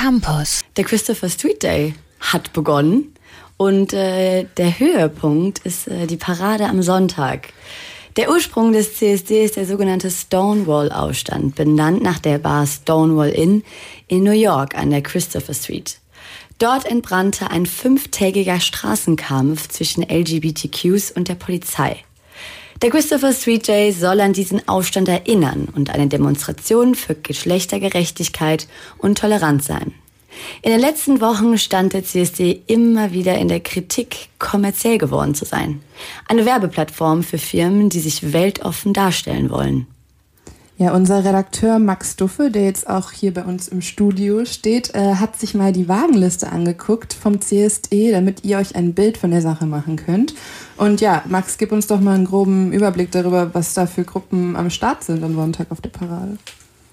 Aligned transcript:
Campus. 0.00 0.62
Der 0.78 0.84
Christopher 0.84 1.28
Street 1.28 1.62
Day 1.62 1.94
hat 2.20 2.54
begonnen 2.54 3.12
und 3.58 3.92
äh, 3.92 4.46
der 4.56 4.80
Höhepunkt 4.80 5.58
ist 5.58 5.88
äh, 5.88 6.06
die 6.06 6.16
Parade 6.16 6.64
am 6.70 6.82
Sonntag. 6.82 7.52
Der 8.16 8.30
Ursprung 8.30 8.72
des 8.72 8.96
CSD 8.96 9.44
ist 9.44 9.56
der 9.56 9.66
sogenannte 9.66 10.10
Stonewall-Aufstand, 10.10 11.54
benannt 11.54 12.02
nach 12.02 12.18
der 12.18 12.38
Bar 12.38 12.66
Stonewall 12.66 13.28
Inn 13.28 13.62
in 14.08 14.24
New 14.24 14.32
York 14.32 14.74
an 14.74 14.88
der 14.88 15.02
Christopher 15.02 15.52
Street. 15.52 15.98
Dort 16.58 16.86
entbrannte 16.86 17.50
ein 17.50 17.66
fünftägiger 17.66 18.58
Straßenkampf 18.58 19.68
zwischen 19.68 20.02
LGBTQs 20.02 21.10
und 21.10 21.28
der 21.28 21.34
Polizei. 21.34 22.02
Der 22.82 22.88
Christopher 22.88 23.34
Street 23.34 23.68
Day 23.68 23.92
soll 23.92 24.22
an 24.22 24.32
diesen 24.32 24.66
Aufstand 24.66 25.06
erinnern 25.06 25.68
und 25.74 25.90
eine 25.90 26.06
Demonstration 26.06 26.94
für 26.94 27.14
Geschlechtergerechtigkeit 27.14 28.68
und 28.96 29.18
Toleranz 29.18 29.66
sein. 29.66 29.92
In 30.62 30.70
den 30.70 30.80
letzten 30.80 31.20
Wochen 31.20 31.58
stand 31.58 31.92
der 31.92 32.04
CSD 32.04 32.62
immer 32.68 33.12
wieder 33.12 33.36
in 33.36 33.48
der 33.48 33.60
Kritik, 33.60 34.30
kommerziell 34.38 34.96
geworden 34.96 35.34
zu 35.34 35.44
sein. 35.44 35.82
Eine 36.26 36.46
Werbeplattform 36.46 37.22
für 37.22 37.36
Firmen, 37.36 37.90
die 37.90 38.00
sich 38.00 38.32
weltoffen 38.32 38.94
darstellen 38.94 39.50
wollen. 39.50 39.86
Ja, 40.80 40.94
unser 40.94 41.22
Redakteur 41.26 41.78
Max 41.78 42.16
Duffe, 42.16 42.50
der 42.50 42.64
jetzt 42.64 42.88
auch 42.88 43.12
hier 43.12 43.34
bei 43.34 43.44
uns 43.44 43.68
im 43.68 43.82
Studio 43.82 44.46
steht, 44.46 44.94
äh, 44.94 45.16
hat 45.16 45.38
sich 45.38 45.52
mal 45.52 45.72
die 45.74 45.90
Wagenliste 45.90 46.50
angeguckt 46.50 47.12
vom 47.12 47.38
CSD, 47.38 48.10
damit 48.12 48.46
ihr 48.46 48.56
euch 48.56 48.76
ein 48.76 48.94
Bild 48.94 49.18
von 49.18 49.30
der 49.30 49.42
Sache 49.42 49.66
machen 49.66 49.96
könnt. 49.96 50.32
Und 50.78 51.02
ja, 51.02 51.22
Max, 51.28 51.58
gib 51.58 51.72
uns 51.72 51.86
doch 51.86 52.00
mal 52.00 52.14
einen 52.14 52.24
groben 52.24 52.72
Überblick 52.72 53.10
darüber, 53.10 53.52
was 53.52 53.74
da 53.74 53.84
für 53.84 54.04
Gruppen 54.04 54.56
am 54.56 54.70
Start 54.70 55.04
sind 55.04 55.22
am 55.22 55.34
Sonntag 55.34 55.66
auf 55.68 55.82
der 55.82 55.90
Parade. 55.90 56.38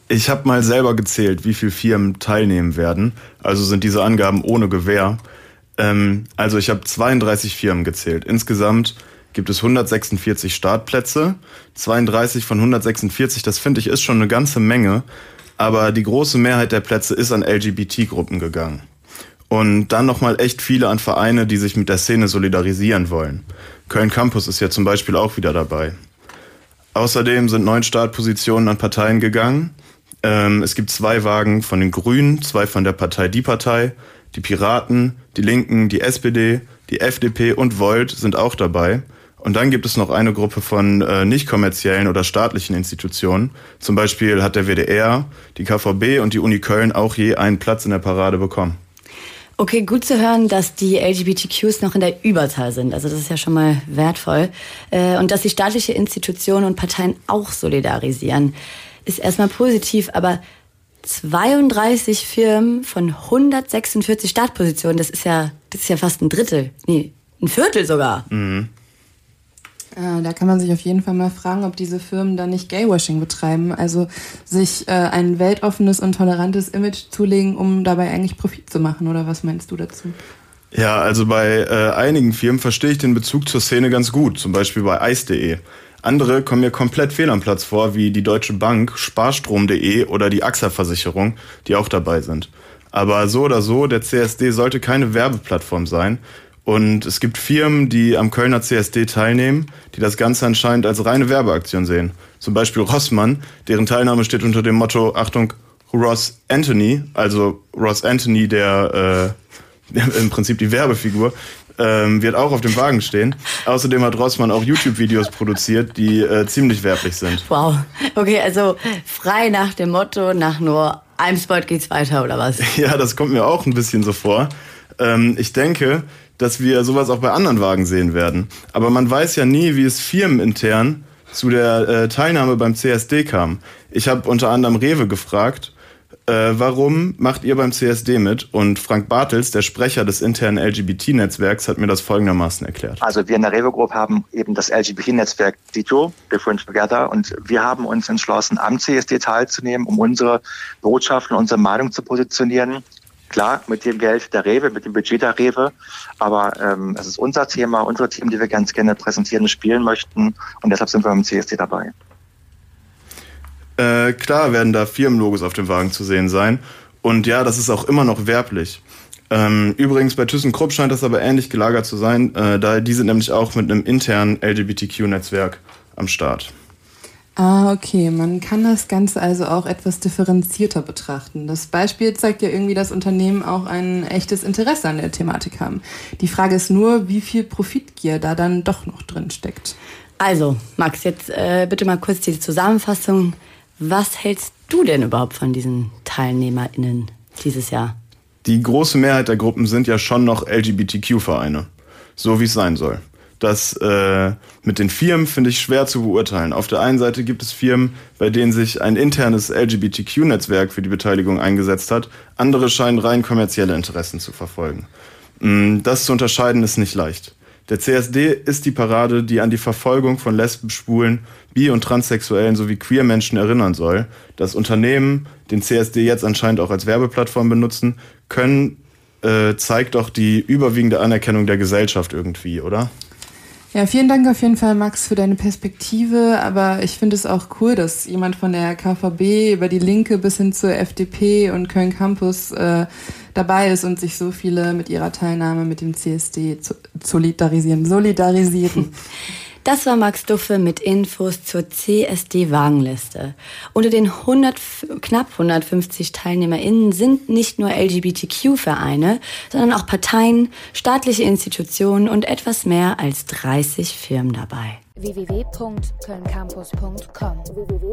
Ich 0.10 0.30
habe 0.30 0.46
mal 0.46 0.64
selber 0.64 0.94
gezählt, 0.94 1.46
wie 1.46 1.54
viele 1.54 1.72
Firmen 1.72 2.20
teilnehmen 2.20 2.76
werden. 2.76 3.14
Also 3.42 3.64
sind 3.64 3.86
diese 3.86 4.04
Angaben 4.04 4.44
ohne 4.44 4.68
Gewähr. 4.68 5.18
Ähm, 5.78 6.26
also 6.36 6.58
ich 6.58 6.70
habe 6.70 6.82
32 6.82 7.56
Firmen 7.56 7.86
gezählt. 7.86 8.26
Insgesamt 8.26 8.96
gibt 9.38 9.52
es 9.52 9.58
146 9.58 10.56
Startplätze. 10.56 11.36
32 11.76 12.44
von 12.44 12.58
146, 12.58 13.44
das 13.44 13.60
finde 13.60 13.80
ich 13.80 13.86
ist 13.86 14.02
schon 14.02 14.16
eine 14.16 14.28
ganze 14.28 14.60
Menge. 14.60 15.04
Aber 15.58 15.92
die 15.92 16.02
große 16.02 16.40
Mehrheit 16.40 16.72
der 16.72 16.80
Plätze 16.80 17.14
ist 17.14 17.32
an 17.32 17.44
LGBT-Gruppen 17.44 18.40
gegangen. 18.40 18.82
Und 19.48 19.90
dann 19.90 20.08
nochmal 20.08 20.42
echt 20.42 20.64
viele 20.64 20.90
an 20.90 20.98
Vereine, 20.98 21.46
die 21.46 21.58
sich 21.58 21.76
mit 21.76 21.88
der 21.88 22.00
Szene 22.00 22.28
solidarisieren 22.28 23.12
wollen. 23.12 23.46
Köln 23.90 24.10
Campus 24.10 24.48
ist 24.48 24.60
ja 24.60 24.72
zum 24.72 24.86
Beispiel 24.86 25.16
auch 25.16 25.38
wieder 25.38 25.54
dabei. 25.54 25.94
Außerdem 26.96 27.48
sind 27.48 27.64
neun 27.64 27.84
Startpositionen 27.84 28.68
an 28.68 28.80
Parteien 28.80 29.20
gegangen. 29.20 29.76
Ähm, 30.24 30.64
es 30.64 30.74
gibt 30.74 30.90
zwei 30.90 31.24
Wagen 31.24 31.62
von 31.62 31.80
den 31.80 31.92
Grünen, 31.92 32.42
zwei 32.42 32.66
von 32.66 32.84
der 32.84 32.94
Partei 32.94 33.28
Die 33.28 33.44
Partei, 33.44 33.92
die 34.34 34.42
Piraten, 34.42 35.18
die 35.38 35.44
Linken, 35.44 35.90
die 35.90 36.02
SPD, 36.02 36.62
die 36.90 37.02
FDP 37.02 37.54
und 37.54 37.78
Volt 37.78 38.10
sind 38.10 38.36
auch 38.36 38.56
dabei. 38.56 39.04
Und 39.48 39.54
dann 39.54 39.72
gibt 39.72 39.86
es 39.86 39.96
noch 39.96 40.10
eine 40.10 40.34
Gruppe 40.34 40.60
von 40.60 41.02
äh, 41.02 41.24
nicht 41.24 41.48
kommerziellen 41.48 42.10
oder 42.10 42.26
staatlichen 42.26 42.76
Institutionen. 42.76 43.52
Zum 43.80 43.96
Beispiel 43.96 44.44
hat 44.44 44.58
der 44.58 44.68
WDR, 44.68 45.24
die 45.56 45.64
KVB 45.64 46.22
und 46.22 46.34
die 46.34 46.40
Uni 46.40 46.60
Köln 46.60 46.92
auch 46.92 47.16
je 47.16 47.36
einen 47.36 47.58
Platz 47.58 47.86
in 47.86 47.92
der 47.92 48.00
Parade 48.00 48.40
bekommen. 48.40 48.76
Okay, 49.56 49.84
gut 49.84 50.04
zu 50.04 50.20
hören, 50.20 50.50
dass 50.50 50.76
die 50.76 50.98
LGBTQs 50.98 51.82
noch 51.82 51.96
in 51.96 52.02
der 52.02 52.26
Überzahl 52.26 52.74
sind. 52.74 52.94
Also 52.94 53.08
das 53.08 53.20
ist 53.20 53.30
ja 53.30 53.38
schon 53.38 53.54
mal 53.54 53.82
wertvoll. 53.88 54.50
Äh, 54.92 55.18
und 55.18 55.32
dass 55.32 55.44
die 55.44 55.50
staatliche 55.50 55.94
Institutionen 55.94 56.66
und 56.66 56.76
Parteien 56.76 57.16
auch 57.28 57.54
solidarisieren, 57.54 58.54
ist 59.06 59.18
erstmal 59.18 59.48
positiv. 59.48 60.10
Aber 60.12 60.42
32 61.04 62.28
Firmen 62.28 62.84
von 62.84 63.16
146 63.16 64.30
Startpositionen, 64.30 64.98
das 64.98 65.10
ist 65.10 65.24
ja, 65.24 65.52
das 65.70 65.84
ist 65.84 65.88
ja 65.88 65.96
fast 65.96 66.22
ein 66.22 66.28
Drittel. 66.28 66.72
Nee, 66.86 67.14
ein 67.42 67.48
Viertel 67.48 67.86
sogar. 67.86 68.26
Mhm. 68.30 68.68
Äh, 69.98 70.22
da 70.22 70.32
kann 70.34 70.48
man 70.48 70.60
sich 70.60 70.72
auf 70.72 70.80
jeden 70.82 71.02
Fall 71.02 71.16
mal 71.16 71.32
fragen, 71.32 71.64
ob 71.64 71.76
diese 71.76 72.00
Firmen 72.00 72.38
da 72.38 72.46
nicht 72.46 72.70
Gaywashing 72.70 73.20
betreiben. 73.20 73.72
Also 73.74 74.08
sich 74.46 74.88
äh, 74.88 74.92
ein 74.92 75.40
weltoffenes 75.40 76.00
und 76.00 76.16
tolerantes 76.16 76.70
Image 76.70 77.10
zulegen, 77.10 77.56
um 77.56 77.84
dabei 77.84 78.12
eigentlich 78.12 78.38
Profit 78.38 78.70
zu 78.70 78.80
machen. 78.80 79.08
Oder 79.08 79.26
was 79.26 79.44
meinst 79.44 79.72
du 79.72 79.78
dazu? 79.78 80.14
Ja, 80.72 81.00
also 81.00 81.26
bei 81.26 81.66
äh, 81.70 81.94
einigen 81.96 82.34
Firmen 82.34 82.60
verstehe 82.60 82.92
ich 82.92 82.98
den 83.00 83.14
Bezug 83.14 83.50
zur 83.50 83.62
Szene 83.62 83.90
ganz 83.90 84.12
gut. 84.12 84.38
Zum 84.38 84.52
Beispiel 84.52 84.84
bei 84.84 85.02
Eis.de. 85.02 85.58
Andere 86.04 86.44
kommen 86.44 86.62
mir 86.62 86.72
komplett 86.72 87.12
fehl 87.12 87.30
am 87.30 87.40
Platz 87.40 87.64
vor, 87.64 87.96
wie 87.96 88.12
die 88.12 88.22
Deutsche 88.22 88.54
Bank, 88.54 88.94
Sparstrom.de 88.96 90.06
oder 90.06 90.30
die 90.30 90.44
AXA-Versicherung, 90.44 91.36
die 91.66 91.76
auch 91.76 91.90
dabei 91.90 92.22
sind. 92.22 92.50
Aber 92.92 93.28
so 93.28 93.44
oder 93.44 93.62
so, 93.62 93.88
der 93.88 94.02
CSD 94.02 94.52
sollte 94.52 94.80
keine 94.80 95.14
Werbeplattform 95.14 95.88
sein, 95.88 96.20
und 96.68 97.06
es 97.06 97.22
gibt 97.22 97.38
Firmen, 97.38 97.88
die 97.88 98.18
am 98.18 98.30
Kölner 98.30 98.62
CSD 98.62 99.06
teilnehmen, 99.06 99.68
die 99.96 100.02
das 100.02 100.18
Ganze 100.18 100.46
anscheinend 100.46 100.86
als 100.86 101.06
reine 101.06 101.30
Werbeaktion 101.30 101.86
sehen. 101.86 102.12
Zum 102.40 102.54
Beispiel 102.54 102.82
Rossmann, 102.82 103.42
deren 103.70 103.86
Teilnahme 103.86 104.26
steht 104.26 104.44
unter 104.44 104.62
dem 104.62 104.76
Motto, 104.76 105.16
Achtung, 105.16 105.54
Ross 105.94 106.42
Anthony, 106.50 107.04
also 107.14 107.64
Ross 107.74 108.04
Anthony, 108.04 108.50
der 108.50 109.34
äh, 109.96 110.00
im 110.20 110.30
Prinzip 110.30 110.58
die 110.58 110.70
Werbefigur, 110.70 111.32
ähm, 111.80 112.22
wird 112.22 112.36
auch 112.36 112.52
auf 112.52 112.60
dem 112.60 112.76
Wagen 112.76 113.02
stehen. 113.02 113.36
Außerdem 113.66 114.04
hat 114.04 114.18
Rossmann 114.18 114.52
auch 114.52 114.62
YouTube-Videos 114.66 115.30
produziert, 115.30 115.96
die 115.96 116.20
äh, 116.20 116.48
ziemlich 116.48 116.84
werblich 116.84 117.16
sind. 117.16 117.46
Wow. 117.48 117.78
Okay, 118.16 118.42
also 118.42 118.76
frei 119.06 119.48
nach 119.48 119.74
dem 119.74 119.92
Motto, 119.92 120.34
nach 120.34 120.60
nur 120.60 121.02
einem 121.16 121.38
Spot 121.38 121.62
geht's 121.62 121.90
weiter, 121.90 122.26
oder 122.26 122.38
was? 122.38 122.58
Ja, 122.76 122.98
das 122.98 123.16
kommt 123.16 123.32
mir 123.32 123.46
auch 123.46 123.66
ein 123.66 123.74
bisschen 123.74 124.04
so 124.04 124.12
vor. 124.12 124.50
Ähm, 125.00 125.36
ich 125.38 125.54
denke, 125.54 126.04
dass 126.38 126.60
wir 126.60 126.84
sowas 126.84 127.10
auch 127.10 127.20
bei 127.20 127.32
anderen 127.32 127.60
Wagen 127.60 127.86
sehen 127.86 128.14
werden. 128.14 128.48
Aber 128.74 128.90
man 128.90 129.10
weiß 129.10 129.36
ja 129.36 129.46
nie, 129.46 129.76
wie 129.76 129.86
es 129.86 130.00
firmenintern 130.00 131.04
zu 131.32 131.50
der 131.50 131.88
äh, 131.88 132.08
Teilnahme 132.08 132.56
beim 132.56 132.76
CSD 132.76 133.24
kam. 133.24 133.60
Ich 133.92 134.08
habe 134.08 134.30
unter 134.30 134.50
anderem 134.50 134.76
Rewe 134.76 135.08
gefragt, 135.08 135.74
äh, 136.26 136.60
warum 136.60 137.16
macht 137.18 137.44
ihr 137.46 137.56
beim 137.56 137.72
CSD 137.72 138.20
mit? 138.20 138.54
Und 138.54 138.80
Frank 138.80 139.08
Bartels, 139.08 139.52
der 139.52 139.62
Sprecher 139.62 140.04
des 140.04 140.22
internen 140.22 140.58
LGBT-Netzwerks, 140.58 141.68
hat 141.68 141.78
mir 141.78 141.88
das 141.88 142.02
folgendermaßen 142.02 142.68
erklärt. 142.68 143.02
Also 143.02 143.28
wir 143.28 143.36
in 143.38 143.44
der 143.44 143.54
Rewe 143.54 143.72
Group 143.72 143.92
haben 143.92 144.26
eben 144.34 144.54
das 144.54 144.70
LGBT-Netzwerk 144.70 145.58
DITO, 145.74 146.12
Different 146.32 146.66
Together, 146.66 147.10
und 147.12 147.34
wir 147.46 147.64
haben 147.64 147.86
uns 147.86 148.10
entschlossen, 148.10 148.58
am 148.58 148.78
CSD 148.78 149.20
teilzunehmen, 149.20 149.88
um 149.88 150.00
unsere 150.00 150.42
Botschaften, 150.82 151.38
unsere 151.38 151.60
Meinung 151.60 151.94
zu 151.94 152.02
positionieren 152.02 152.84
Klar, 153.30 153.62
mit 153.68 153.84
dem 153.86 153.98
Geld 153.98 154.34
der 154.34 154.46
Rewe, 154.46 154.70
mit 154.70 154.86
dem 154.86 154.94
Budget 154.94 155.22
der 155.22 155.38
Rewe, 155.38 155.72
aber 156.20 156.54
ähm, 156.62 156.96
es 157.00 157.08
ist 157.08 157.20
unser 157.20 157.48
Thema, 157.48 157.82
unsere 157.82 158.10
Themen, 158.10 158.32
die 158.32 158.40
wir 158.40 158.48
ganz 158.48 158.74
gerne 158.74 158.96
präsentieren 158.96 159.44
und 159.44 159.50
spielen 159.50 159.84
möchten 159.84 160.34
und 160.62 160.70
deshalb 160.70 160.90
sind 160.90 161.04
wir 161.04 161.10
beim 161.10 161.24
CSD 161.24 161.58
dabei. 161.58 161.92
Äh, 163.78 164.14
klar 164.14 164.54
werden 164.54 164.74
da 164.74 164.86
Firmenlogos 164.86 165.44
auf 165.44 165.54
dem 165.54 165.68
Wagen 165.68 165.92
zu 165.92 166.04
sehen 166.04 166.30
sein 166.30 166.60
und 167.02 167.28
ja, 167.28 167.44
das 167.44 167.58
ist 167.58 167.70
auch 167.70 167.86
immer 167.86 168.04
noch 168.04 168.28
werblich. 168.28 168.82
Ähm, 169.30 169.76
übrigens, 169.78 170.16
bei 170.16 170.26
ThyssenKrupp 170.26 170.72
scheint 170.72 170.92
das 170.92 171.04
aber 171.04 171.22
ähnlich 171.22 171.50
gelagert 171.50 171.86
zu 171.86 171.98
sein, 171.98 172.34
äh, 172.36 172.60
da 172.60 172.80
die 172.80 172.94
sind 172.94 173.08
nämlich 173.08 173.32
auch 173.32 173.56
mit 173.56 173.70
einem 173.70 173.84
internen 173.84 174.40
LGBTQ-Netzwerk 174.42 175.60
am 175.98 176.08
Start. 176.08 176.54
Ah, 177.40 177.72
okay. 177.72 178.10
Man 178.10 178.40
kann 178.40 178.64
das 178.64 178.88
Ganze 178.88 179.22
also 179.22 179.46
auch 179.46 179.68
etwas 179.68 180.00
differenzierter 180.00 180.82
betrachten. 180.82 181.46
Das 181.46 181.68
Beispiel 181.68 182.16
zeigt 182.16 182.42
ja 182.42 182.50
irgendwie, 182.50 182.74
dass 182.74 182.92
Unternehmen 182.92 183.44
auch 183.44 183.68
ein 183.68 184.08
echtes 184.08 184.44
Interesse 184.44 184.90
an 184.90 184.98
der 184.98 185.12
Thematik 185.12 185.60
haben. 185.60 185.84
Die 186.20 186.28
Frage 186.28 186.56
ist 186.56 186.72
nur, 186.72 187.08
wie 187.10 187.22
viel 187.22 187.44
Profitgier 187.44 188.18
da 188.18 188.34
dann 188.34 188.64
doch 188.64 188.88
noch 188.88 189.04
drin 189.04 189.30
steckt. 189.30 189.76
Also, 190.18 190.58
Max, 190.78 191.04
jetzt 191.04 191.30
äh, 191.30 191.68
bitte 191.70 191.86
mal 191.86 192.00
kurz 192.00 192.22
die 192.22 192.40
Zusammenfassung. 192.40 193.34
Was 193.78 194.24
hältst 194.24 194.54
du 194.68 194.84
denn 194.84 195.04
überhaupt 195.04 195.36
von 195.36 195.54
diesen 195.54 195.92
TeilnehmerInnen 196.06 197.12
dieses 197.44 197.70
Jahr? 197.70 197.98
Die 198.48 198.64
große 198.64 198.98
Mehrheit 198.98 199.28
der 199.28 199.38
Gruppen 199.38 199.68
sind 199.68 199.86
ja 199.86 200.00
schon 200.00 200.24
noch 200.24 200.48
LGBTQ-Vereine. 200.48 201.68
So 202.16 202.40
wie 202.40 202.46
es 202.46 202.54
sein 202.54 202.78
soll. 202.78 203.00
Das 203.40 203.74
äh, 203.74 204.32
mit 204.64 204.80
den 204.80 204.90
Firmen 204.90 205.28
finde 205.28 205.52
ich 205.52 205.60
schwer 205.60 205.86
zu 205.86 206.02
beurteilen. 206.02 206.54
Auf 206.54 206.68
der 206.68 206.80
einen 206.80 206.98
Seite 206.98 207.24
gibt 207.24 207.44
es 207.44 207.52
Firmen, 207.52 207.94
bei 208.18 208.30
denen 208.30 208.52
sich 208.52 208.82
ein 208.82 208.96
internes 208.96 209.50
LGBTQ-Netzwerk 209.50 210.74
für 210.74 210.82
die 210.82 210.90
Beteiligung 210.90 211.40
eingesetzt 211.40 211.92
hat. 211.92 212.10
Andere 212.36 212.70
scheinen 212.70 213.00
rein 213.00 213.22
kommerzielle 213.22 213.76
Interessen 213.76 214.20
zu 214.20 214.32
verfolgen. 214.32 214.88
Mm, 215.40 215.84
das 215.84 216.06
zu 216.06 216.12
unterscheiden 216.12 216.64
ist 216.64 216.78
nicht 216.78 216.96
leicht. 216.96 217.36
Der 217.70 217.80
CSD 217.80 218.32
ist 218.32 218.66
die 218.66 218.72
Parade, 218.72 219.24
die 219.24 219.42
an 219.42 219.50
die 219.50 219.58
Verfolgung 219.58 220.18
von 220.20 220.36
Lesben, 220.36 220.70
Schwulen, 220.70 221.20
Bi- 221.54 221.70
und 221.70 221.84
Transsexuellen 221.84 222.56
sowie 222.56 222.78
queer 222.78 223.04
Menschen 223.04 223.38
erinnern 223.38 223.74
soll. 223.74 224.08
Das 224.38 224.56
Unternehmen, 224.56 225.28
den 225.52 225.62
CSD 225.62 226.06
jetzt 226.06 226.24
anscheinend 226.24 226.62
auch 226.62 226.72
als 226.72 226.86
Werbeplattform 226.86 227.50
benutzen, 227.50 227.96
können, 228.30 228.78
äh, 229.22 229.56
zeigt 229.58 229.96
doch 229.96 230.10
die 230.10 230.40
überwiegende 230.40 231.02
Anerkennung 231.02 231.46
der 231.46 231.58
Gesellschaft 231.58 232.14
irgendwie, 232.14 232.62
oder? 232.62 232.90
Ja, 233.78 233.86
vielen 233.86 234.08
Dank 234.08 234.28
auf 234.28 234.42
jeden 234.42 234.58
Fall, 234.58 234.74
Max, 234.74 235.08
für 235.08 235.14
deine 235.14 235.36
Perspektive. 235.36 236.40
Aber 236.42 236.82
ich 236.82 236.98
finde 236.98 237.16
es 237.16 237.28
auch 237.28 237.62
cool, 237.62 237.76
dass 237.76 238.08
jemand 238.08 238.36
von 238.36 238.52
der 238.52 238.76
KVB 238.76 239.54
über 239.54 239.70
die 239.70 239.78
Linke 239.78 240.18
bis 240.18 240.38
hin 240.38 240.52
zur 240.52 240.74
FDP 240.74 241.52
und 241.52 241.70
Köln 241.70 241.96
Campus 241.96 242.52
äh, 242.54 242.88
dabei 243.36 243.70
ist 243.70 243.84
und 243.84 244.00
sich 244.00 244.18
so 244.18 244.32
viele 244.32 244.74
mit 244.74 244.90
ihrer 244.90 245.12
Teilnahme 245.12 245.64
mit 245.64 245.82
dem 245.82 245.94
CSD 245.94 246.58
solidarisieren. 247.04 247.86
solidarisieren. 247.86 248.90
Das 249.68 249.86
war 249.86 249.96
Max 249.98 250.24
Duffe 250.24 250.58
mit 250.60 250.80
Infos 250.80 251.44
zur 251.44 251.70
CSD-Wagenliste. 251.70 253.34
Unter 253.74 253.90
den 253.90 254.06
100, 254.06 254.56
knapp 255.02 255.28
150 255.34 256.14
TeilnehmerInnen 256.14 256.94
sind 256.94 257.28
nicht 257.28 257.60
nur 257.60 257.72
LGBTQ-Vereine, 257.72 259.20
sondern 259.52 259.74
auch 259.74 259.86
Parteien, 259.86 260.54
staatliche 260.72 261.24
Institutionen 261.24 262.08
und 262.08 262.30
etwas 262.30 262.66
mehr 262.66 263.02
als 263.02 263.26
30 263.26 263.94
Firmen 263.94 264.32
dabei. 264.32 264.80
Www.kölncampus.com 264.96 267.44
www 267.54 267.92